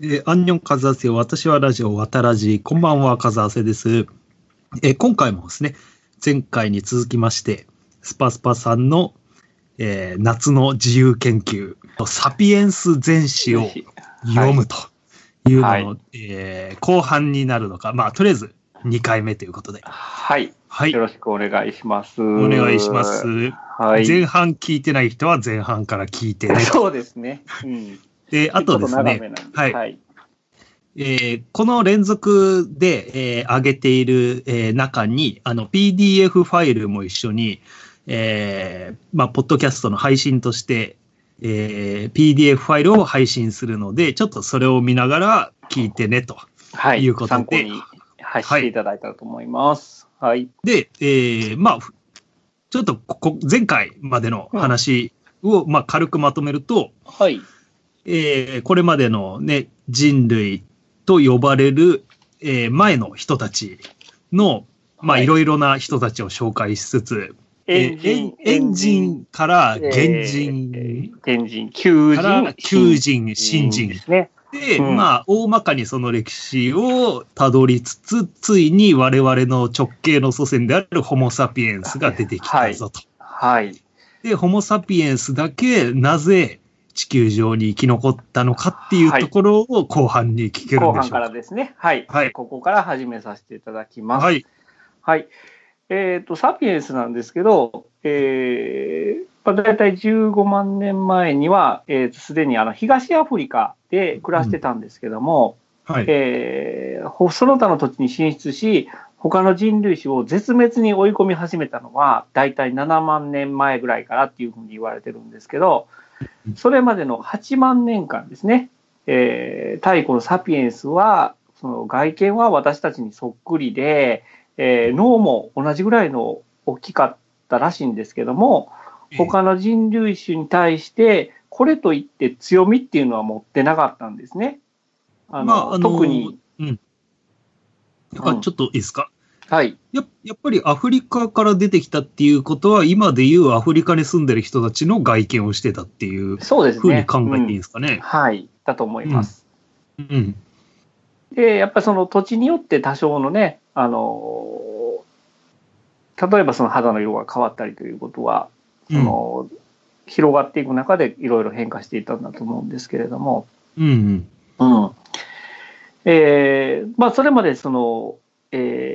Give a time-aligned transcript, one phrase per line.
[0.00, 4.06] えー、アンニョンカズアセ私はラジオ、わたらじ、こんばんは、カズアセです。
[4.80, 5.74] えー、今回もですね、
[6.24, 7.66] 前回に続きまして、
[8.00, 9.14] スパスパさんの、
[9.76, 11.74] えー、夏の自由研究、
[12.06, 13.68] サピエンス全史を
[14.24, 14.76] 読むと
[15.48, 18.54] いうのの、はい、えー、後半になるのか、まあ、とりあえず
[18.84, 19.80] 2回目ということで。
[19.82, 20.54] はい。
[20.68, 20.92] はい。
[20.92, 22.22] よろしくお願いします。
[22.22, 23.26] お願いします。
[23.78, 24.06] はい。
[24.06, 26.60] 前半聞いてない人は前半から聞いてね。
[26.60, 27.42] そうですね。
[27.64, 27.98] うん。
[28.30, 29.72] で、あとですね、はい。
[29.72, 29.98] はい、
[30.96, 37.60] えー、この連続で、えー、上げている、えー、中に、あの、PDF ファイルも一緒に、
[38.06, 40.96] えー、まあ、ポッドキャストの配信として、
[41.40, 46.36] えー、PDF ファイルを配信するので、ちょっとそれを見ながら聞いてね、と
[46.96, 47.28] いうことで。
[47.28, 47.70] 参考に、
[48.20, 50.08] はい、していただいたらと思います。
[50.18, 50.48] はい。
[50.64, 51.78] で、えー、まあ、
[52.70, 57.40] ちょっとここ、前回までの話を、うん、まあ、軽くまとめると、はい。
[58.04, 60.64] えー、これまでのね、人類
[61.06, 62.04] と呼ばれる、
[62.40, 63.78] えー、前の人たち
[64.32, 64.66] の、
[65.00, 67.34] まあ、いろいろな人たちを紹介しつつ、
[67.66, 69.90] エンジン、エンジンから原
[70.24, 73.88] 人、えー、原人、求人、求人、新人。
[73.88, 74.30] ですね。
[74.52, 83.00] で、うん、まあ、大まかにその歴史をたどりつつ、ついに我々の直系の祖先であるホモ・サピエンスが出てきたぞと。
[83.18, 83.66] はい。
[83.66, 83.82] はい、
[84.22, 86.60] で、ホモ・サピエンスだけなぜ
[86.98, 91.74] 地球上に生き残ったのかっていうところを後半に聞けるんでしょうか、後半からですね。
[91.76, 92.04] はい。
[92.08, 92.32] はい。
[92.32, 94.24] ここから始めさせていただきます。
[94.24, 94.44] はい。
[95.00, 95.28] はい。
[95.90, 105.56] えっ、ー、と、サピエンスなんですけど、えー、まあ、大体15万年前には、す、えー、で、にあの東アフリカで暮らしてたんですけども、
[105.88, 108.88] うん、はいえー、その他の土地に進出し、
[109.18, 115.86] 他の人類種を絶滅に追い込み始めたのは、大体7万年前ぐらいからっていうふうに言われてるんですけど、
[116.56, 118.70] それまでの8万年間ですね、
[119.06, 124.24] えー、太古のサピエンスは、その外見は私たちにそっくりで、
[124.56, 127.16] えー、脳も同じぐらいの大きかっ
[127.48, 128.70] たらしいんですけども、
[129.16, 134.58] 他の人類種に対して、これといって強みっていうのは持ってなかったんですね。
[135.30, 136.38] あの、まあ、あの特に。
[136.58, 136.80] うん。
[138.12, 139.10] だからちょっといいですか、
[139.50, 139.78] はい。
[139.92, 146.80] ややっぱりアフリカから出てきたっていうことは、今でいうアフリカに住んでる人たちの外見をしてたっていうそうですね。
[146.80, 147.94] ふうに考えていいですかね。
[147.94, 148.48] うん、はい。
[148.64, 149.46] だと思います。
[149.98, 150.06] うん。
[150.10, 150.36] うん、
[151.34, 155.02] で、やっぱりその土地によって多少のね、あの、
[156.20, 158.48] 例えばその肌の色が変わったりということは、
[158.90, 159.58] その、うん、
[160.06, 163.46] 広がっていく中でいろいろ変化していったんだと思うんですけれども。
[163.78, 164.26] うん、
[164.58, 164.74] うん。
[164.82, 164.90] うん。
[166.04, 168.16] えー、まあ、それまでその、
[168.50, 168.87] えー、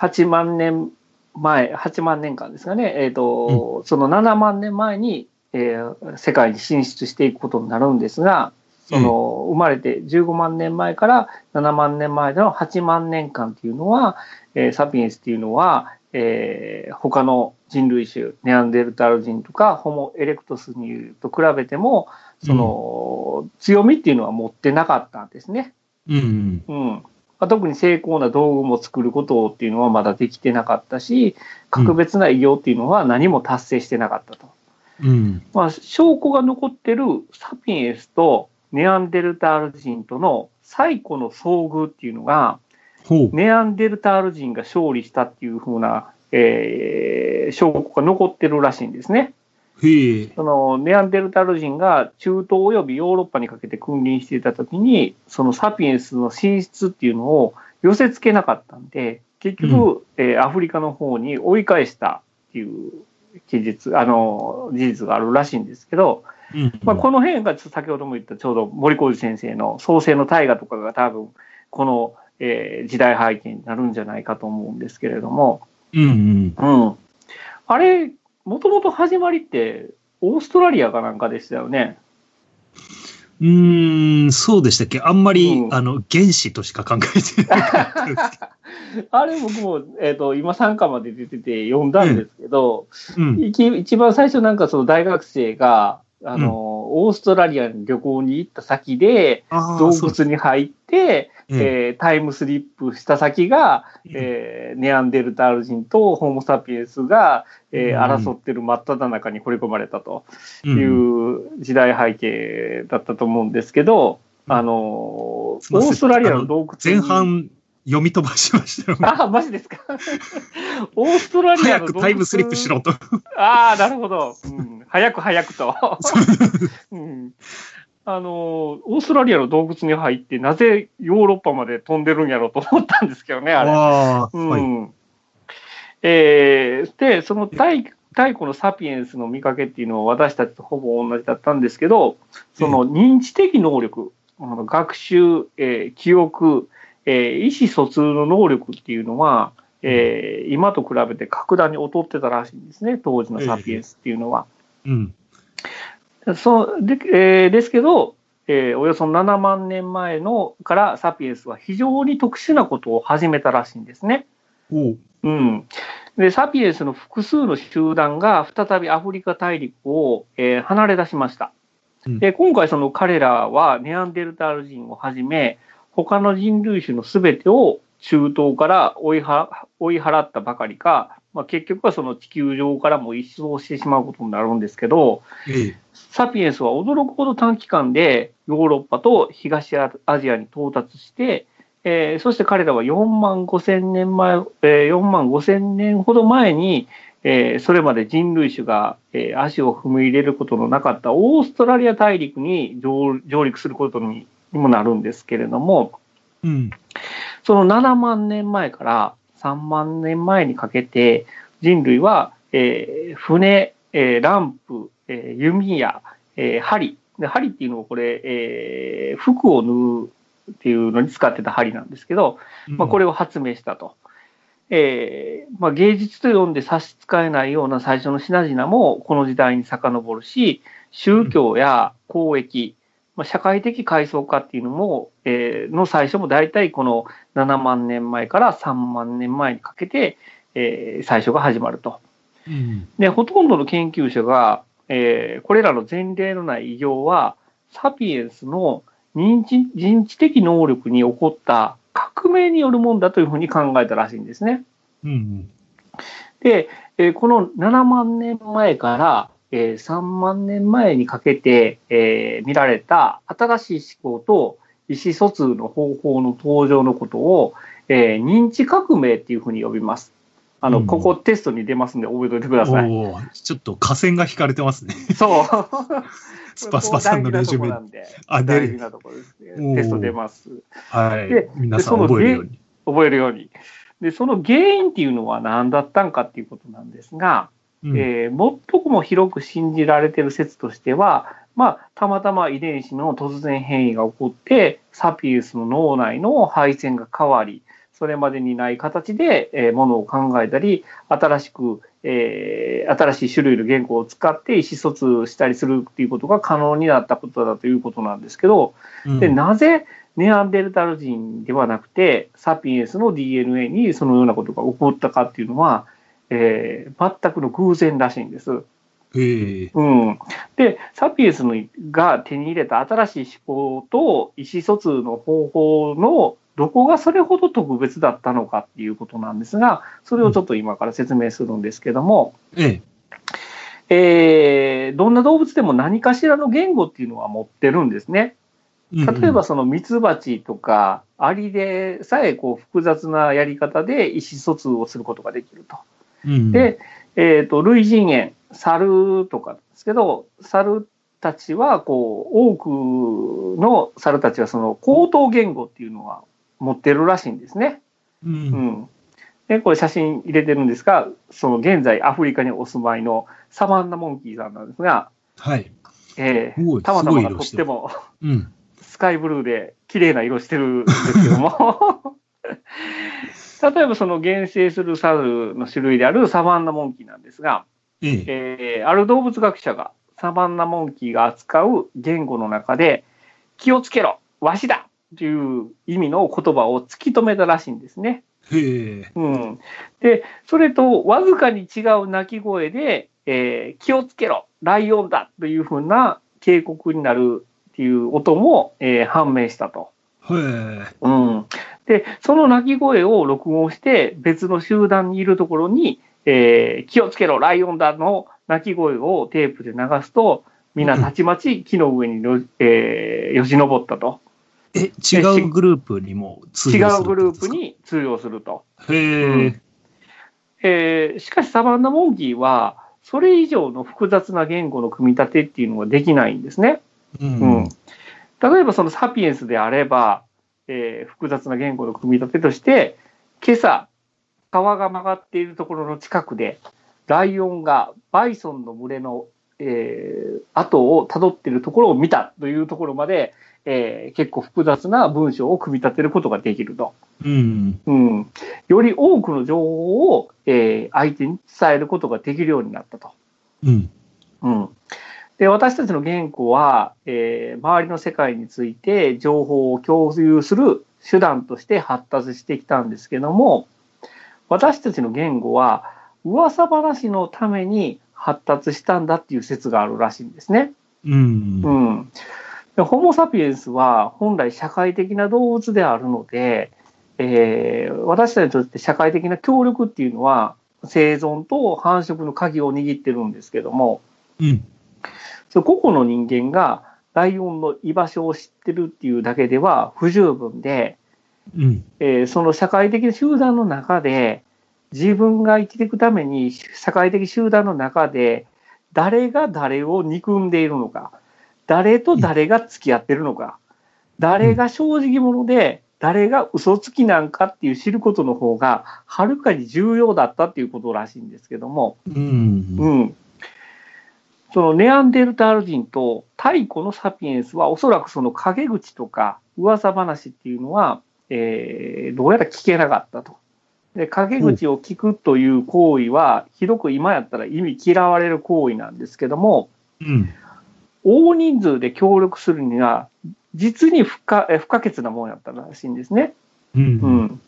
[0.00, 0.90] 8万年
[1.34, 8.52] 前、8万年間ですかね、えっ、ー、と、うん、その7万年前に、えー、世界に進出していくことになるんですが、
[8.86, 14.16] その、生まれて15万年前から7万年前での8万年間っていうのは、
[14.54, 22.08] えー、サピエンスっていうのは、えー、他の人類種、ネアンデルタール人とか、ホモ・エレクトスにと比べても、
[22.44, 25.74] その、うん、強みっていうのは持ってなかったんですね。
[26.08, 27.02] うん、うん。
[27.38, 31.36] まあ、特に精巧な道具も作ることっていうのはまだできてなかったし、
[31.70, 34.50] 格別な偉業っていうのは何も達成してなかったと。
[35.02, 42.58] うん、まあ、証拠が残ってるサピエンスとネアンデルタール人との最古の遭遇っていうのが、
[43.32, 49.32] ネアンデルタール人が勝利したっていうふうな、えー、証拠が残ってるらしいんですね。
[50.34, 62.92] そのネアンデルタール人が中東およびヨーロッパにかけて君臨していた時にそのサピエンスの進出っていうのを寄せ付けなかったんで結局、うん、えー、アフリカの方に追い返したっていう
[63.48, 71.28] 記述あの事実があるらしいんですけど、うん、まあ、この辺が先ほども言ったちょうど森小路先生の創世の大河とかが多分
[71.68, 75.60] この、えー、時代背景になるんじゃないかと思うんですけれども、
[75.92, 76.96] うんうん、うん、
[77.66, 78.10] あれ
[78.46, 79.90] もともと始まりって、
[80.20, 81.98] オーストラリアかなんかでしたよね。
[83.40, 85.00] うん、そうでしたっけ？
[85.00, 87.62] あんまり、うん、あの、原子としか考えてない。
[89.10, 92.86] あれ僕も、えっ、ー、と、今参加まで出てて読んだんですけど、
[93.16, 93.28] うん。
[93.30, 96.52] うん、一番最初なんかその大学生が、あの、
[96.96, 110.24] オーストラリアに旅行に行った先で、洞窟に入って、えー、タイムスリップした先が、えー、ネアンデルタール人とホモ・サピエンスが、えー、争ってる真っ只中に掘り込まれたと
[110.64, 117.48] いう時代背景だったと思うんですけど、あのオーストラリアの洞窟前半
[117.84, 119.08] 読み飛ばしましたよ、ね。
[119.08, 119.78] あ、マジですか？
[120.96, 122.90] オーストラリアの早くタイムスリップしろと。
[123.36, 124.36] ああ、なるほど。
[124.44, 125.74] うん、早く早くと。
[126.90, 127.32] うん
[128.08, 128.30] あの、
[128.84, 133.70] オーストラリアの洞窟に入って、なぜヨーロッパまで飛んでるんやろうと思ったんですけどね、あれ。
[133.72, 134.90] あうん、はい、
[136.02, 142.16] えー、で、その太太古のサピエンスの見かけっていうのは私たちとほぼ同じだったんですけど、
[142.54, 146.68] その認知的能力、あの学習、えー、記憶、
[147.06, 154.46] えー、意思疎通の能力っていうのは、えー、今と比べて格段に劣ってたらしいんですね、当時のサピエンスっていうのは。
[154.84, 155.14] えー、うん
[156.34, 158.16] そうで,、えー、ですけど、
[158.48, 164.26] えー、およそ7万年前のからサピエンスは非常に特殊なことを始めたらしいんですね。
[165.22, 165.66] うん、
[166.16, 171.52] でサピエンスの複数の集団が再びアフリカ大陸を、えー、離れ出しました。
[172.06, 175.58] で今回その彼らはネアンデルタール人をはじめ
[175.90, 191.44] 他の人類種のすべてを中東から追いは追い払ったばかりか、まあ、結局はその地球上からも一掃してしまうことになるんですけど、ええ、サピエンスは驚くほど短期間でヨーロッパと東アジアに到達して、
[191.84, 196.88] えー、そして彼らは4万5千年前、えー、4万5千年ほど前に、
[197.22, 206.00] えー、それまで人類種が、えー、足を踏み入れることのなかったオーストラリア大陸に上上陸することにもなるんですけれども、
[206.42, 206.70] うん、
[207.44, 209.14] その7万年前から
[209.46, 211.26] 3万年前にかけて
[211.60, 216.02] 人類は、えー、船、えー、ランプ、えー、弓や、
[216.36, 220.10] えー、針で針っていうのはこれ、えー、服を縫う
[220.50, 222.38] っていうのに使ってた針なんですけど、
[222.68, 223.96] まあ、これを発明したと。
[224.68, 230.60] えーまあ、芸術と呼んで差し支えないような最初の品々もこの時代に遡るし
[230.90, 232.74] 宗教や交易、
[233.14, 240.16] まあ、社会的階層化っていうのも、えー、の最初も大体この7万年前から3万年前にかけて、
[240.54, 242.00] えー、最初が始まると。
[242.98, 247.34] でほとんどの研究者が、えー、これらの前例のない異常は
[247.72, 248.84] サピエンスの
[249.16, 254.62] 認知人知的能力に起こった革命によるもんだというふうに考えたらしいんですね。
[255.02, 255.50] うん、
[256.38, 256.68] で、
[256.98, 264.58] えー、この7万年前からえー、3万年前にかけて、えー、見られた新しい思考と
[264.88, 267.54] 意思疎通の方法の登場のことを、
[267.88, 270.12] えー、認知革命っていうふうに呼びます。
[270.60, 272.90] あの、うん、ここテストに出ますんで覚えておいてください。
[273.32, 274.94] ちょっと下線が引かれてますね。
[275.14, 275.44] そう。
[276.56, 277.70] スパスパさんのレジュメ。
[278.26, 279.76] あ、大事なところですね。
[279.76, 280.50] テスト出ます。
[280.88, 281.28] はい。
[281.28, 282.58] で、皆さん覚えるように。
[282.86, 283.50] 覚えるように。
[284.00, 287.50] で、その原因っていうのは何だったんかっていうことなんですが、
[287.84, 297.62] うん、えー、最も広く信じられている説としては、まあ、たまたま遺伝子の突然変異が起こって、サピエスの脳内の配線が変わり、
[297.98, 308.74] それまでにない形で、えー、ものを考えたり、新しく、えー、新しい種類の言語を使って意思疎通したりするっていうことが可能になったことだということなんですけど、
[309.06, 315.86] うん、でなぜネアンデルタル人ではなくて、サピエンスの DNA にそのようなことが起こったかっていうのは、
[316.28, 318.62] えー、全くの偶然らしいんです。
[319.16, 320.18] えーうん、
[320.56, 321.42] でサピエンス
[321.90, 332.80] が手に入れた新しい思考と意思疎通の方法のどこがそれほど特別だったのかっていうことなんですがそれをちょっと今から説明するんですけども、え
[333.88, 334.92] え。
[334.92, 338.34] ー、どんな動物でも何かしらの言語っていうのは持ってるんですね。
[338.92, 345.76] 例えばそのミツバチとかアリでさえこう複雑なやり方で意思疎通をすることができると。
[346.26, 346.78] で、
[347.14, 350.88] えっ、ー、と、類人猿、猿とかですけど、猿
[351.20, 356.22] たちは、こう、多くの猿たちはその口頭言語っていうのは
[356.58, 357.82] 持ってるらしいんですね。
[358.24, 358.88] うん、うん。
[359.48, 365.70] で、これ写真入れてるんですが、その現在アフリカにお住まいのサバンナモンキーさんなんですが、はい。
[366.16, 367.90] えー、たまたまがとっても、
[368.22, 372.16] うん、スカイブルーで綺麗な色してるんですけども
[373.74, 377.66] 例えばその原生する猿の種類であるサバンナモンキーなんですが、
[378.02, 378.24] ええ。
[378.78, 383.04] えー、ある動物学者がサバンナモンキーが扱う言語の中で、
[383.58, 388.22] 気をつけろ、わしだという意味の言葉を突き止めたらしいんですね。
[388.52, 389.58] へうん、
[390.00, 399.90] で、それとわずかに違う鳴き声で、えー、気をつけろ、ライオンだというふうな警告になるっていう音も、えー、判明したと。
[400.30, 400.34] へ
[401.00, 401.46] うん、
[401.86, 414.20] で、その鳴き声を録音して、別の集団にいるところに、えー、気をつけろ、ライオンだの鳴き声をテープで流すと、みんなたちまち木の上にの、えー、よじ登ったと。
[414.74, 418.64] え、違うグループにも通用する違うグループに通用すると。
[418.88, 419.60] へえ、うん、
[420.62, 426.82] えー、しかしサバンナモンキーは、それ以上の複雑な言語の組み立てっていうのができないんですね。
[427.20, 427.38] うん。
[427.38, 427.68] うん、
[428.40, 430.24] 例えばそのサピエンスであれば、
[430.66, 432.98] えー、複雑な言語の組み立てとして、
[433.44, 433.88] 今朝、
[434.56, 436.58] 川が曲がっているところの近くで、
[437.06, 439.26] ライオンがバイソンの群れの、
[439.58, 443.34] えー、後をたどっているところを見たというところまで、
[443.64, 446.94] えー、結構複雑な文章を組み立てることができると。
[447.24, 448.32] うん、うん、
[448.68, 453.10] より多くの情報を、えー、相手に伝えることができるようになったと。
[453.64, 453.90] うん、
[454.42, 454.68] うん、
[455.38, 463.68] で私たちの言語は、えー、周りの世界について情報を共有する手段として発達してきたんですけども
[464.48, 465.84] 私たちの言語は
[466.24, 470.72] 噂話のために発達したんだっていう説があるらしいんですね。
[471.04, 471.62] うん、
[472.76, 472.84] うん。
[472.84, 476.70] ホモ・サピエンスは本来社会的な動物であるので、
[477.18, 484.00] えー、私たちにとって社会的な協力っていうのは生存と繁殖の鍵を握ってるんですけども、
[484.40, 484.64] うん、
[485.48, 486.82] そ個々の人間が
[487.14, 490.98] ライオンの居場所を知ってるっていうだけでは不十分で、
[491.54, 491.84] うん。
[492.00, 494.42] えー、その社会的な集団の中で
[494.92, 498.46] 自分が生きていくために社会的集団の中で
[498.92, 501.12] 誰が誰を憎んでいるのか
[501.66, 503.58] 誰と誰が付き合ってるのか
[504.18, 513.16] 誰が正直者で誰が嘘つきなんかっていう知ることの方がはるかに重要だったっていうことらしいんですけども、うん、うん、
[514.52, 523.36] そのネアンデルタール人と太古のサピエンスはおそらくその陰口とか噂話っていうのは、えー、どうやら聞けなかったと。
[523.94, 530.28] で陰口を聞くという行為は、ひどく今やったら意味嫌われる行為なんですけども、うん、
[531.02, 533.08] 大人数で協力するには
[533.54, 536.34] 実に不可不可欠なものやったらしいんですね。
[536.74, 536.86] うん、う
[537.24, 537.40] ん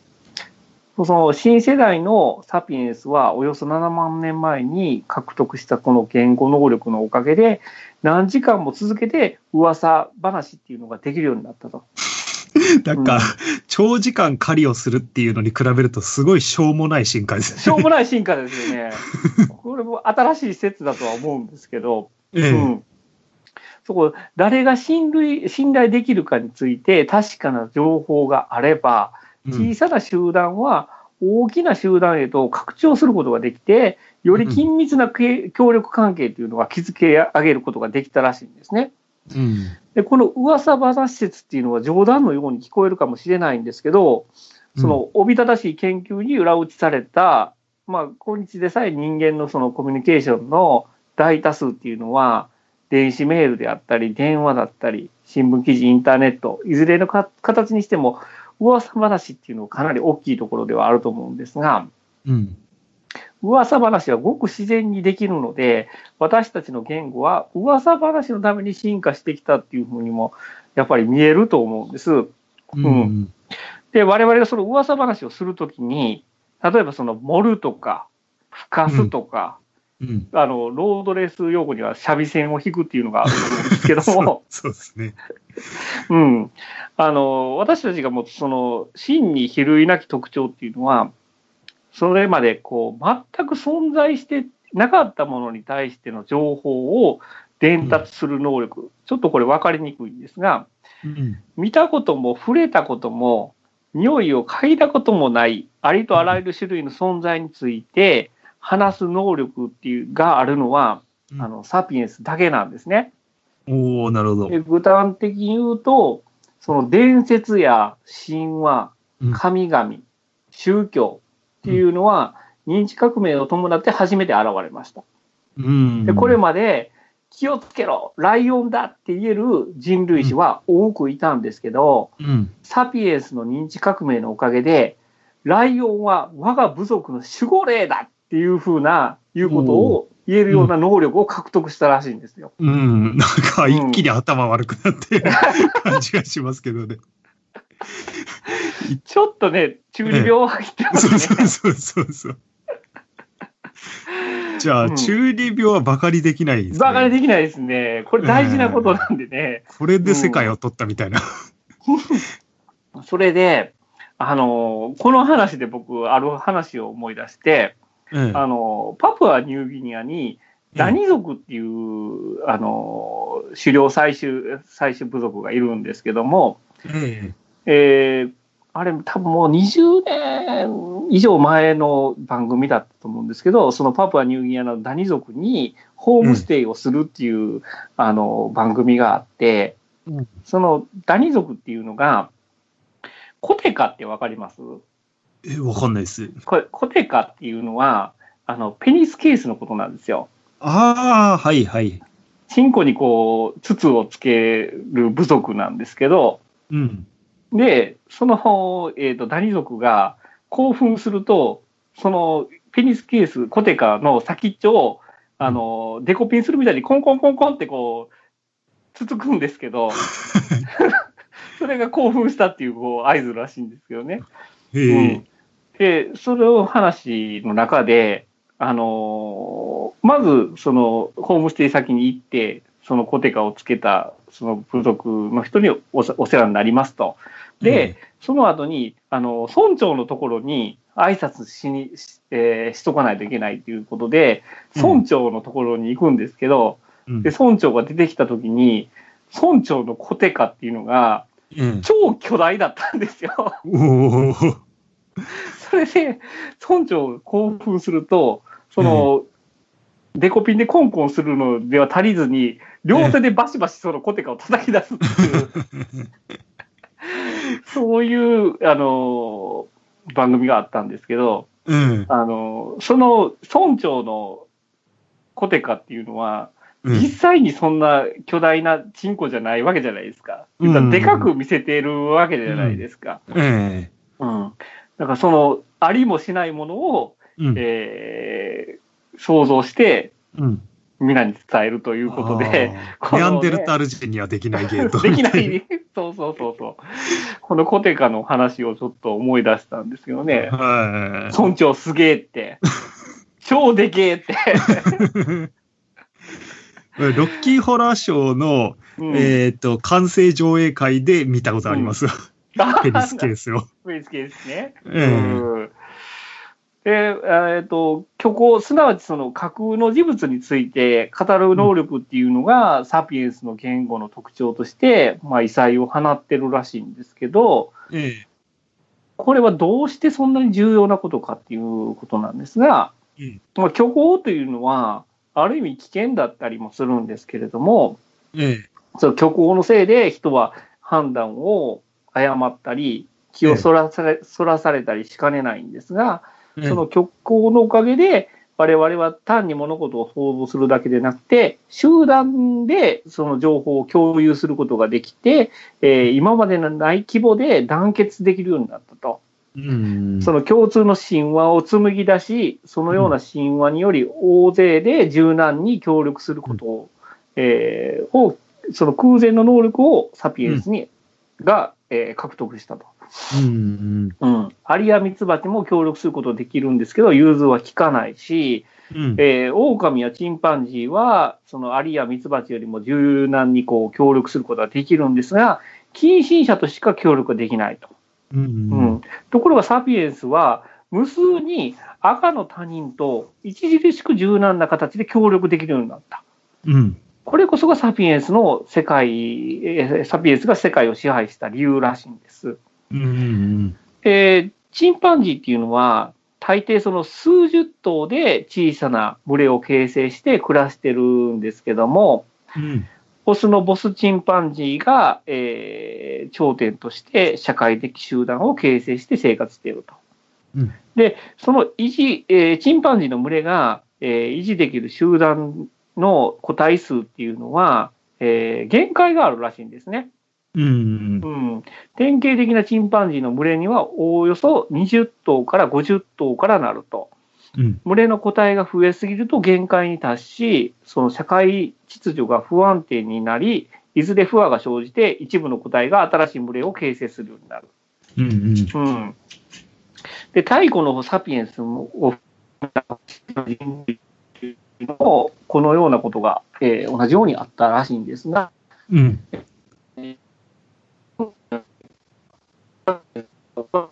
[1.05, 7.61] その新世代のサピエンスはおよそ7万年前に獲得したこの言語能力のおかげで
[8.03, 11.85] 何時間も続けて噂話っていうのができるようになったと。
[12.85, 13.21] なんか、うん、
[13.67, 17.61] 長時間狩りをするっていうのに比べるとすごいしょうもない進化ですね。
[17.61, 18.91] しょうもない進化ですよね。
[19.49, 22.83] これも新しい説だとは思うんですけど、ええ、うん、
[23.85, 29.11] そこ誰が信頼信頼できるかについて確かな情報があれば、
[29.47, 30.89] 小さな集団は
[31.21, 38.91] 大きな集団へと拡張することができて、より緊密な協力関係というのが築き上げることができたらしいんですね。
[39.35, 44.25] うん、でこの噂話説っていうのは冗談のように聞こえるかもしれないんですけど、
[44.77, 47.53] そのおびただしい研究に裏打ちされた、
[47.87, 52.49] まあ、今日でさえ人間のそのコミュニケーションの大多数っていうのは、
[52.89, 58.19] 電子メールであったり、電話だったり、新聞記事、インターネット、いずれの形にしても、
[58.59, 61.87] 噂話っていうのはかなり大きいところではあると思うんですが、
[62.25, 62.57] うん、
[63.41, 70.33] 噂話はごく自然にできるので、私たちの言語は噂話のために進化してきたっていうふうにも、
[70.75, 72.25] やっぱり見えると思うんです。
[72.73, 73.33] うん、
[73.91, 76.25] で、我々がその噂話をするときに、
[76.61, 78.07] 例えばその盛るとか、
[78.49, 79.57] 吹かすとか、
[80.01, 84.43] うん、あの、ロードレース用語には三味線を弾くっていうのがあると思うんですけども。
[84.49, 85.13] そうですね。
[86.09, 86.51] うん。
[86.95, 91.11] あの、私たちがもうその、真に比類なき特徴っていうのは、
[91.91, 97.19] それまでこう、全く存在してなかったものに対しての情報を
[97.59, 98.81] 伝達する能力。
[98.81, 100.67] うん、ちょっとこれ分かりにくいんですが、
[101.03, 103.55] うん、見たことも触れたことも、
[103.93, 113.13] 匂いを嗅いだこともない、ありとあらゆる種類の存在について、話す能力っていうがあるのは、うん、あのサピエンスだけなんですね。
[113.67, 114.61] おおなるほど。
[114.63, 116.23] 具体的に言うと、
[116.59, 117.95] その伝説や
[118.27, 118.91] 神話、
[119.33, 120.03] 神々、うん、
[120.51, 121.21] 宗教
[121.59, 122.35] っていうのは、
[122.67, 125.03] 認知革命を伴って初めて現れました。
[125.57, 126.91] うん、でこれまで
[127.29, 134.97] 気をつけろライオンだって言える人類史は多くいたんですけど、うん、サピエンスの認知革命のおかげで
[135.43, 142.51] ライオンは我が部族の守護霊だっていうふうな、いうことを言えるような能力を獲得したらしいんですよ。
[142.59, 145.31] うん、なんか一気に頭悪くなってる
[145.83, 146.97] 感じがしますけどね。
[148.97, 151.19] ちょっとね、中二病入ってますね。
[151.19, 152.37] そうそうそうそう。
[154.59, 156.79] じゃあ、うん、中二病はバカにできないですね。
[156.79, 158.03] バカにできないですね。
[158.07, 159.63] これ大事なことなんでね。
[159.77, 161.21] これで世界を取ったみたいな。
[162.93, 163.73] うん、それで、
[164.17, 167.75] あの、この話で僕、ある話を思い出して、
[168.11, 170.39] うん、あの、パプアニューギニアに、
[170.75, 177.33] ダニ族っていう、うん、あの、狩猟採集、採集部族がいるんですけども、うん、
[177.65, 178.31] えー、
[178.73, 187.61] あれ多分もう20年以上前の番組だったと思うんですけど、そのパプアニューギニアのダニ族にホームステイをするっていう、うん、
[187.97, 189.75] あの番組があって、
[190.07, 192.29] うん、そのダニ族っていうのが、
[193.41, 194.61] コテカってわかります？
[195.45, 196.29] え、わかんないです。
[196.45, 198.13] これ、コテカっていうのは、
[198.45, 200.27] あの、ペニスケースのことなんですよ。
[200.59, 202.01] ああ、はいはい。
[202.49, 207.07] チンコにこう、筒をつける部族なんですけど、うん。
[207.53, 210.17] で、その、えっ、ー、と、ダニ族が
[210.49, 211.63] 興奮すると、
[211.97, 214.99] その、ペニスケース、コテカの先っちょを、
[215.37, 218.15] あの、デコピンするみたいにコンコンコンコンってこう、
[218.93, 219.89] つつくんですけど、
[221.57, 224.21] それが興奮したっていうこう合図らしいんですけどね。
[224.73, 225.27] うん、
[225.77, 228.27] で、それを話の中で、
[228.57, 237.17] あのー、まず、その、ホームステイ先に行って、そのコテカをつけた、その部族の人にお世話になりますと。
[237.61, 241.91] で、うん、その後に、あの、村長のところに挨拶しに、
[242.31, 244.41] えー、しとかないといけないということで、
[244.75, 248.89] 村長のところに行くんですけど、うん、で、村長が出てきたときに、
[249.39, 251.25] 村長のコテカっていうのが、
[251.83, 253.53] 超巨大だったんですよ。
[255.69, 256.19] それで、
[256.67, 258.41] 村長が興奮すると、
[258.71, 259.25] その、
[260.15, 265.49] デコピンでコンコンするのでは足りずに、両手でバシバシそのコテカを叩き出すっていう、
[267.65, 269.67] そういう、あの、
[270.13, 274.47] 番組があったんですけど、うん、あの、その村長の
[275.35, 276.49] コテカっていうのは、
[276.83, 280.45] 実際にそんな巨大なチンコじゃないわけじゃないですか。
[280.59, 283.19] うん、でかく見せてるわけじゃないですか。
[283.27, 283.89] うん。
[284.19, 284.53] うん。
[284.97, 290.61] だからその、ありもしないものを、うん、えー、想像して、うん、
[290.99, 292.79] 皆に伝えるということで、 ね、
[293.13, 294.99] ネアンデルタール人にはできないゲート。
[295.01, 295.65] できない、
[295.95, 296.83] そうそうそうそう。
[297.41, 300.49] このコテカの話をちょっと思い出したんですけどね。
[300.51, 301.37] はい。
[301.41, 302.59] 村長すげえって。
[303.39, 304.35] 超でけえって。
[306.99, 312.05] ロッキーホラーショーの、うん、えっ、ー、と、完成上映会で見たことあります。
[312.05, 312.11] うん、
[312.83, 313.61] ペニスケースを。
[313.87, 314.73] ペニスケースね。
[314.83, 315.71] うん。
[316.89, 328.27] で、えっ、ー、と、虚構、すなわちその架空の事物について語る能力っていうのが、うん、サピエンスの言語の特徴として、まあ、異彩を放ってるらしいんですけど、ええ、
[329.17, 337.99] これはどうしてそんなに重要なことかっていうことなんですが、うん、まあ、虚構というのは、ある意味危険だったりもするんですけれども、
[338.35, 346.23] ええ、その虚構のせいで人は判断を誤ったり、気をそらされ,、そらされたりしかねないんですが、
[346.67, 355.49] その虚構のおかげで、我々は単に物事を想像するだけでなくて、集団でその情報を共有することができて、
[355.81, 359.21] えー、今までのない規模で団結できるようになったと。
[359.55, 366.89] その共通の神話を紡ぎ出し、そのような神話により大勢で柔軟に協力することを、
[367.35, 368.37] えー、を
[368.73, 370.89] その空前の能力をサピエンスに、
[371.39, 372.85] うん、が、えー、獲得したと。
[373.41, 385.59] うんうん、アリアミツバチも協力することできるんですけど、融通は効かないし、うん、えー、狼やチンパンジーは、そのアリやミツバチよりも柔軟にこう協力することができるんですが、
[385.93, 387.89] 近親者としか協力できないと。
[388.33, 388.45] うん、う
[388.97, 396.23] ん、ところがサピエンスは、無数に赤の他人と著しく柔軟な形で協力できるようになった。
[396.65, 402.57] うん、これこそがサピエンスの世界、サピエンスが世界を支配した理由らしいんです。
[402.91, 412.25] うんうん、えー、チンパンジーっていうのは、大抵その数十頭で小さな群れを形成して暮らしてるんですけども、
[412.55, 412.87] うん、
[413.25, 419.93] オスのボスチンパンジーが、えー、頂点として社会的集団を形成して生活していると。
[420.55, 430.09] うん、で、その維持、えー、チンパンジーの群れが、えー、維持できる集団の個体数っていうのは、えー、限界があるらしいんですね。
[430.55, 430.67] うん、う
[431.57, 431.63] ん、
[431.95, 437.09] 典型的なチンパンジーの群れにはおおよそ20頭から50頭からなると。
[437.57, 447.67] うん、群れの個体が増えすぎると限界に達し、その社会秩序が不安定になり、いずれ不和が生じて一部の個体が新しい群れを形成するようになる。
[448.17, 449.15] うんうん、
[450.33, 452.15] で、太古のサピエンスを
[454.99, 458.51] もこのようなことが、えー、同じようにあったらしいんですが、
[458.91, 459.23] うん、
[463.71, 463.87] あ、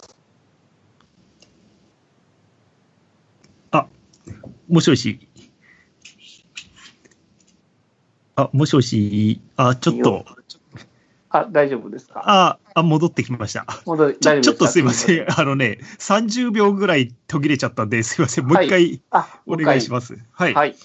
[4.68, 5.28] もしもし。
[8.36, 9.42] あ、もしもし。
[9.56, 10.26] あ、ちょっと。
[11.30, 12.24] あ、大丈夫ですか？
[12.26, 13.66] あ、あ戻ってきました。
[13.86, 15.26] 戻ちょちょっとすいません。
[15.30, 18.48] あのね、30秒ぐらい途切れちゃったんで、すいません。
[18.48, 19.02] もう一回、
[19.46, 20.18] お願いします。
[20.32, 20.54] はい。
[20.54, 20.76] はい。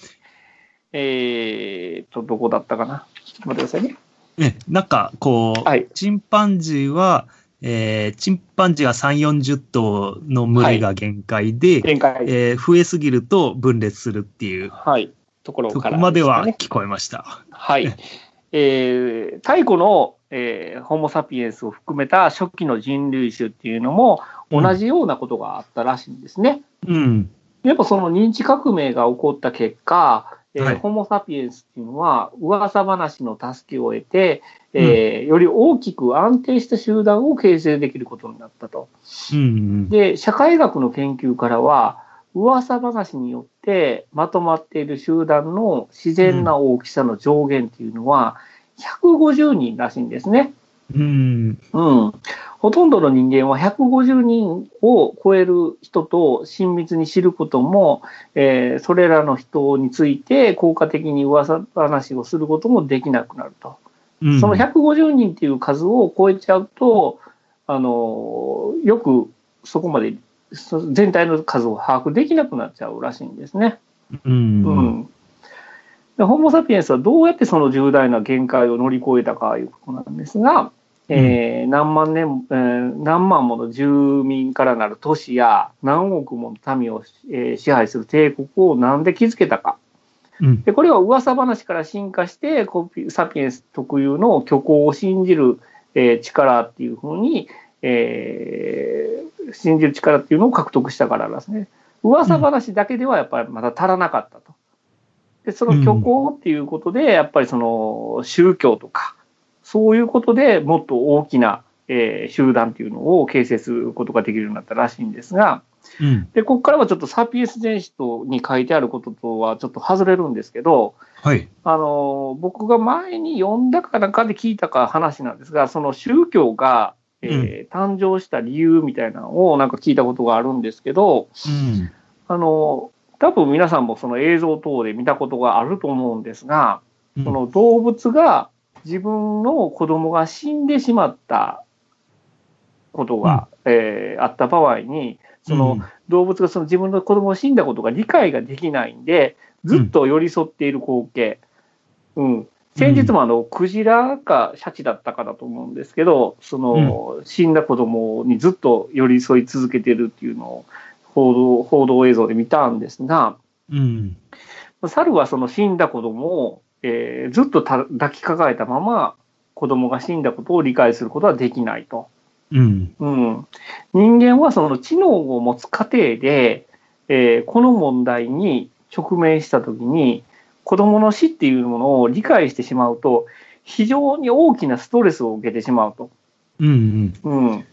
[0.91, 3.07] えーと、どこだったかな？
[3.25, 3.95] ちょっと待ってくださいね。
[4.37, 7.27] ね、なんか、こう、はい、チンパンジーは、
[7.65, 17.41] えー、チンパンジーが3、40頭の群れが限界で、はい、限界えー、増えすぎると分裂するっていう、はい、ところから、ね、そこまでは聞こえました。
[17.49, 17.95] はい。
[18.51, 24.21] えー、太古の、えー、ホモ・サピエンスを含めた初期の人類種っていうのも
[24.51, 26.61] 同じようなことがあったらしいんですね。
[26.85, 27.31] うん。
[27.63, 34.41] やっぱその認知革命が起こった結果、えー、はい、ホモ・サピエンスっていうのは噂話の助けを得て、
[34.73, 38.87] えー、より大きく安定した集団を形成できることになったと。
[39.33, 42.03] うん、うん、で、社会学の研究からは、
[42.35, 48.37] 噂話によってまとまっている集団の自然な大きさの上限っていうのは
[49.03, 50.53] 150人らしいんですね。
[50.93, 52.13] うん、うん。
[52.59, 58.03] ほとんどの人間は150人を超える人と親密に知ることも、
[58.35, 63.77] えー、それらの人について効果的に噂話をすることもできなくなると。
[64.21, 67.19] うん、その150人っていう数を超えちゃうと、
[67.67, 69.29] あの、よく
[69.63, 70.15] そこまで
[70.91, 73.79] 全体の数を把握できなくなっちゃうらしいんですね。
[74.23, 75.09] うん、うん
[76.17, 80.71] でホモ・サピエンスはどうやってその重大な限界を乗り越えたかいうことなんですが、うん、
[81.09, 89.77] えー、何万年、えー、何万もの住民からなる都市や何億もの民を、えー、支配する帝国を何で築けたか。
[90.39, 92.67] うん、でこれは噂話から進化して
[93.09, 95.59] サピエンス特有の虚構を信じる、
[95.95, 97.47] えー、力っていうふうに、
[97.81, 101.67] えー、信じる力っていうのを獲得したからですね。
[102.03, 104.42] 噂話だけではやっぱりまだ足らなかったと。
[105.45, 109.15] で、その虚構っていうことで、やっぱりその宗教とか、
[109.63, 115.63] そういうことでもっと大きな、えー、集団っていうのを形成することができるようになったらしいんですが、
[115.99, 121.49] うん、で、ここからはちょっとサピエンス全史とに書いてあることとはちょっと外れるんですけど、はい。
[121.63, 131.91] あの、僕が前に読んだかなんかで聞いたか話なんですが、その宗教が、えー、誕生した理由みたいなのをなんか聞いたことがあるんですけど、うん、
[132.27, 136.81] あの、多分皆さんもその映像等で見たことがあると思うんですが、
[137.23, 138.49] その動物が
[138.85, 141.63] 自分の子供が死んでしまった
[142.91, 151.39] ことが、うん、えー、あった場合に、その動物がその自分の子供が死んだことが理解ができないんで、ずっと寄り添っている光景。
[152.15, 152.47] うん。
[152.75, 160.65] 先日もあの、クジラかシャチだったかだと思うんですけど、その、死んだ子供にずっと寄り添い続けてるっていうのを、
[161.13, 163.37] 報道報道映像で見たんですが、
[163.71, 164.17] うん、
[164.87, 169.15] 猿はその死んだ子供を、えー、ずっと抱きかかえたまま
[169.53, 172.07] 子供が死んだことを理解することはできないと。
[172.51, 173.47] うん、うん、
[173.93, 176.67] 人間はその知能を持つ過程で、
[177.07, 180.23] えー、この問題に直面したときに
[180.63, 183.25] 子供の死っていうものを理解してしまうと
[183.63, 186.09] 非常に大きなストレスを受けてしまうと。
[186.59, 187.65] うん、うん、うん、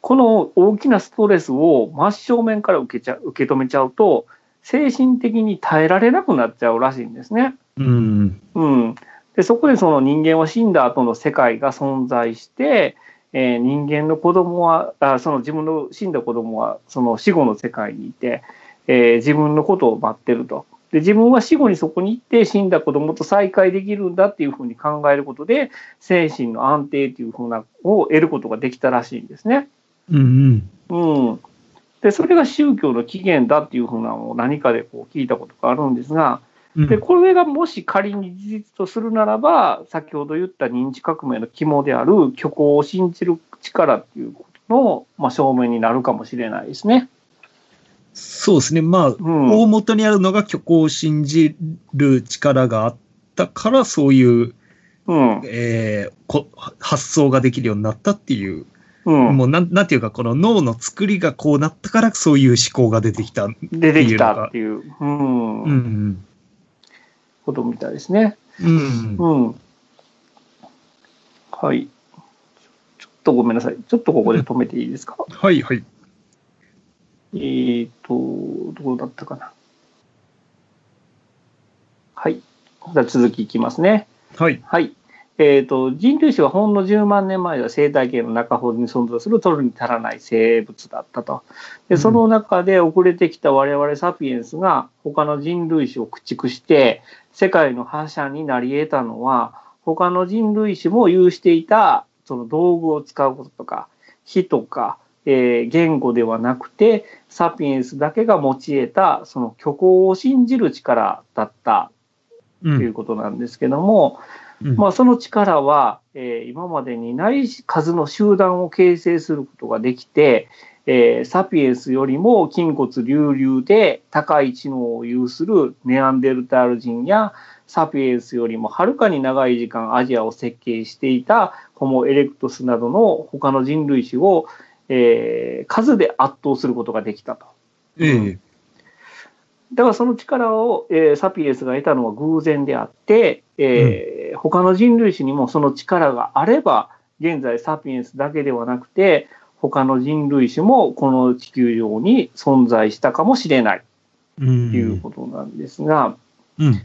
[0.00, 4.26] この大きなストレスを真正面から受けちゃ受け止めちゃうと、
[4.62, 7.54] 精神的に耐えられなくなっちゃうらしいんですね。
[7.76, 8.40] うん。
[8.54, 8.94] うん。
[9.36, 12.96] で、そこでその人間は死んだ後の世界が存在して、
[13.32, 18.42] えー、人間の子供はあ、その自分の死んだ子供はその死後の世界にいて、
[18.86, 20.66] えー、自分のことを待ってると。
[20.90, 29.68] で、自分は死後にそこに行って死んだ子供と再会できるんだっていうふうに考えることで、精神の安定っていうふうなを得ることができたらしいんですね。
[30.10, 31.28] うんうん。
[31.28, 31.40] うん。
[32.02, 36.40] で、それが宗教の起源だっていうふうなのを何かでこう聞いたことがあるんですが、
[36.76, 47.08] で、これがもし仮に事実とするならば、先ほど言った認知革命の肝である虚構を信じる力っていうことの、まあ、証明になるかもしれないですね。
[48.14, 48.82] そうですね。
[48.82, 51.56] まあ、うん、大元にあるのが虚構を信じ
[51.92, 52.96] る力があっ
[53.34, 54.54] たから、そういう、
[55.06, 56.46] うん、えー、
[56.78, 58.64] 発想ができるようになったっていう
[59.10, 65.62] うん、もうなん、なんていうか、この脳の作りがこうなったから、そういう思考が出てきた出てきたっていう、うん。
[65.64, 66.24] うん。
[67.44, 68.36] ことみたいですね。
[68.60, 69.16] うん。
[69.16, 69.60] うん。
[71.50, 71.88] はい。
[72.98, 73.76] ちょっとごめんなさい。
[73.88, 75.16] ちょっとここで止めていいですか？
[75.28, 75.82] はい、はい。
[77.34, 79.52] えっ、ー、と、どこだったかな？
[82.14, 82.40] はい。
[82.94, 84.06] じゃ続きいきますね。
[84.36, 84.60] はい。
[84.64, 84.92] はい。
[85.42, 91.42] えーと、人類史はほんの10万年前は生態系の中ほどに存在する取るに足らない生物だったと。
[91.88, 103.88] でその中で遅れてきた我々サピエンスが他の人類史を駆逐して世界の覇者になり得たのは他の人類史も有していたその道具を使うこととか
[104.26, 111.90] 火とか、えー、言語ではなくてサピエンスだけが用いたその虚構を信じる力だった。
[112.62, 120.48] いうことなんですけども、うん、まあ、その力は、えー、今までにない数の集団を形成することができて、
[120.86, 127.32] えー、サピエンスよりも筋骨隆々で高い知能を有するネアンデルタール人や
[127.66, 134.46] サピエンスよりもはるかに長い時間アジアを設計していたホモ・エレクトスなどの他の人類種を、
[134.88, 137.46] えー、数で圧倒することができたと。
[137.98, 138.38] ええ、
[139.74, 146.90] だからその力を、えー、サピエンスが得たのは偶然であって、えー、うん、他の人類種にもその力があれば
[147.20, 149.28] 現在サピエンスだけではなくて
[149.60, 153.82] 他の人類種もこの地球上に存在したかもしれない。
[154.38, 156.16] ということなんですが、
[156.58, 156.80] うん、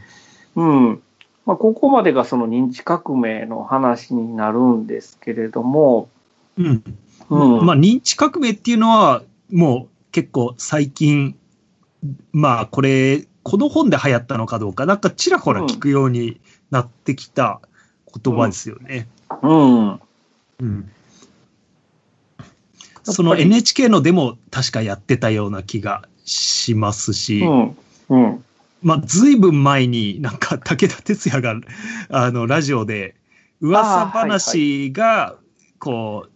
[0.55, 1.01] うん。
[1.45, 6.09] まあ、ここまでがその認知革命の話になるんですけれども、
[6.57, 6.83] うん、
[7.29, 11.35] うん、まあ、認知革命っていうのはもう結構最近
[12.33, 16.39] まあこれこの本で流行ったのかどうかなんかちらほら聞くように
[16.71, 17.61] なってきた
[18.23, 19.07] 言葉ですよね。
[19.41, 19.99] うん、うん。
[20.59, 20.91] うん。
[23.03, 27.77] その NHK のでも確かやってたような気がしますし、うん。
[28.09, 28.43] うん、
[28.81, 31.55] まあ、ずいぶん前になんか武田鉄矢が
[32.09, 33.15] あのラジオで
[33.61, 35.35] 噂話が
[35.79, 36.27] こ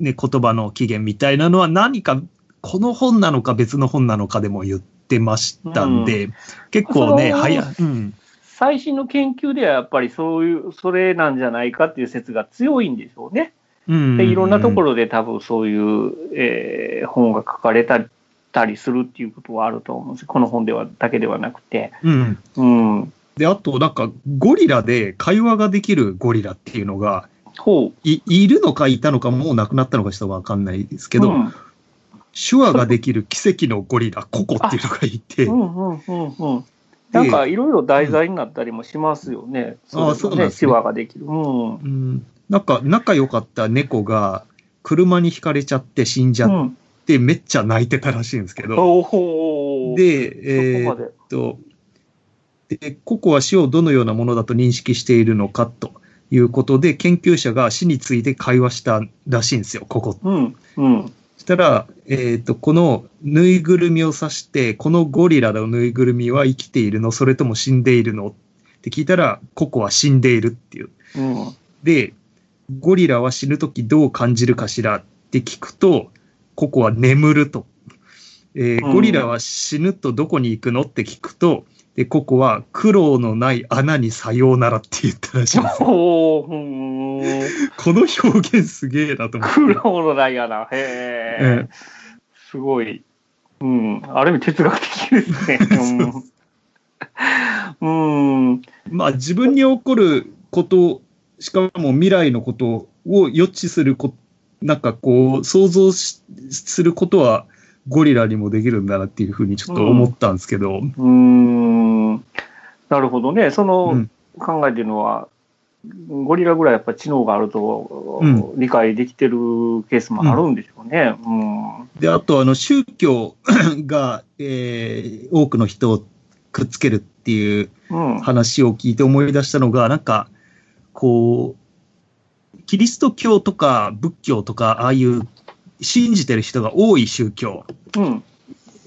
[0.00, 2.20] う、ね、言葉の起源みたいなのは何か
[2.60, 6.34] この本なのか別の本なのかでも言ってましたんで、うん、
[6.70, 8.14] 結構ね、早、うん、
[8.58, 13.52] 最新の研究ではやっぱりそういう、それなんじゃないかっていう説が強いんでしょうね。
[13.86, 18.06] でいろんなところで多分そういう、えー、本が書かれたり
[18.52, 21.92] たりするっていうことはあると思うんですこの本ではだけではなくて。
[22.02, 22.38] うん。
[22.56, 31.54] うん、で、あと、なんか、ゴリラで会話ができるゴリラっていうのが、ほういいるのかいたのか、もう亡くなったのかちょっとわかんないですけど、うん、
[32.32, 35.44] 手話ができる奇跡のゴリラ、ココっていうのがいて。
[35.44, 36.64] うんうんうんうん。
[37.12, 39.76] なんかいろいろ題材になったりもしますよね。
[39.92, 40.60] うん、ああ、そうですね。
[40.60, 41.26] 手話ができる。
[41.26, 41.74] うん。
[41.74, 44.44] うん、なんか仲良かった猫が
[44.82, 46.72] 車にひかれちゃって死んじゃっ
[47.06, 48.76] て、めっちゃ泣いてたらしいんですけど。
[49.96, 51.58] で、えー、っと、
[52.68, 55.92] で、ココは死をどのようなものだと認識しているのかと
[56.30, 60.16] いうことで、研究者が死について会話したらしいんですよ、ここ。
[60.22, 60.56] うん。
[60.76, 61.12] うん。
[61.46, 67.10] たら、えっ、と、このぬいぐるみを指して、このゴリラのぬいぐるみは生きているの？
[67.10, 68.28] それとも死んでいるの？
[68.28, 68.32] っ
[68.82, 70.90] て聞いたら、ココは死んでいるっていう。
[71.16, 72.12] うん、で、
[72.80, 76.10] ゴリラは死ぬときどう感じるかしらって聞くと、
[76.54, 77.66] ココは眠ると。
[78.54, 80.82] えー、ゴリラは死ぬとどこに行くの？
[80.82, 81.64] って聞くと、
[81.96, 85.78] で、ココは苦労のない穴にさようならって言ったらしいです。
[85.78, 89.54] この表現すげえなと思って。
[89.54, 90.64] 苦労のない穴。
[90.64, 91.68] へえ。
[92.50, 93.02] すごい。
[93.60, 94.02] うん。
[94.06, 95.58] ある意味哲学的ですね。
[97.80, 98.50] うん。
[98.50, 101.00] うん、まあ自分に起こること
[101.38, 104.14] しかも未来のことを予知するこ、
[104.60, 106.22] なんかこう、想像す
[106.82, 107.46] ることは
[107.88, 110.80] ゴリラにもできるんだなっていうふうにちょっと思ったんですけど。
[110.96, 112.24] うん、ん
[112.88, 113.50] なるほどね。
[113.50, 114.06] その
[114.38, 115.28] 考えてるのは、
[115.84, 118.22] うん、ゴリラぐらいやっぱ知能があると
[118.56, 119.36] 理解できてる
[119.88, 121.16] ケースもあるんでしょうね。
[121.24, 123.36] うん、うん、で、あと、あの、宗教
[123.86, 126.02] が、えー、多くの人を
[126.52, 127.70] くっつけるっていう
[128.22, 130.28] 話を聞いて思い出したのが、なんか、
[130.92, 135.22] こう、キリスト教とか仏教とか、ああいう
[135.80, 137.64] 信じてる人が多い宗教、
[137.96, 138.22] うん、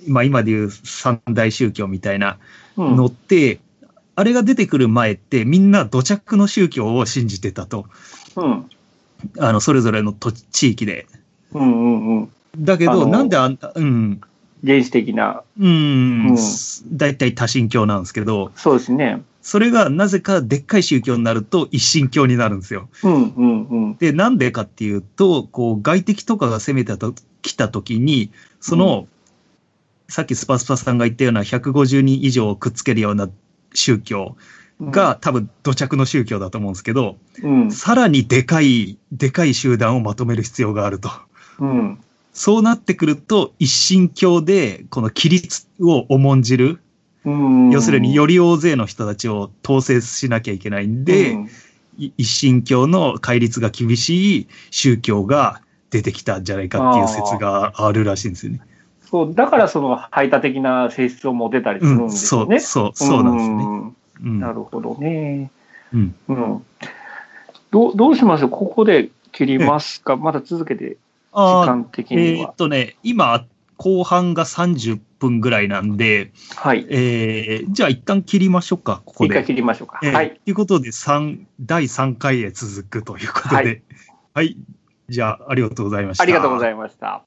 [0.08, 2.38] まあ今でいう三大宗教みたいな
[2.78, 7.86] のって、うん、あれが出てくる前ってみんな土着の宗教を信じてたと。
[8.36, 8.70] うん、
[9.40, 11.08] あの、それぞれの土地域で。
[11.54, 12.30] うんうんうん。
[12.58, 14.22] だけど、なんであんた、うん。
[14.66, 15.44] 原始的な。
[15.60, 16.36] うん。
[16.92, 18.52] 大、体、多神教なんですけど。
[18.56, 19.22] そうですね。
[19.50, 22.88] それがなぜかでっかい宗教になると一神教になるんですよ。
[23.02, 26.94] うんうんうん、で、なんでかっていうと、こう、外敵とかが攻めて
[27.42, 29.08] きたときに、その、うん、
[30.08, 33.28] さっきスパスパさんが言ったような150人以上をくっつけるような
[33.74, 34.38] 宗教
[34.80, 41.10] が、うん、多分土着の宗教だと思うんですけど、うん、さらにでかい、でかい集団をまとめる必要があると。
[41.58, 42.00] うん、
[42.34, 46.82] そうなってくると、一神教で、この規律を重んじる、
[47.72, 51.50] 要するにより大勢の人たちを統制しなきゃいけないんで、うん、
[52.18, 58.62] 一神教の戒律が厳しい宗教が出てきたんじゃないかっていう説があるらしいんですよね。
[59.02, 62.56] そうだからその排他的な性質を持てたりするんですよね。
[62.56, 63.94] うん、そうそうそうなんですね。
[64.22, 65.50] うん、なるほどね。
[65.94, 66.16] うん。
[66.28, 66.66] うん。
[67.72, 68.50] どどうしましょう？
[68.50, 70.16] ここで切りますか？
[70.16, 70.98] まだ続けて、
[71.34, 72.24] 時間的には。
[72.24, 73.46] えー、っとね、今、
[73.80, 76.86] 後半が30分ぐらいなんで、はい。
[76.90, 79.30] えー、じゃあ一旦切りましょうか、ここで。
[79.30, 80.02] 一回切りましょうか。
[80.04, 80.32] えー、はい。
[80.44, 83.84] ということで、三第3回へ続くということで、はい、
[84.34, 84.58] はい。
[85.08, 86.24] じゃあ、ありがとうございました。
[86.24, 87.24] ありがとうございました。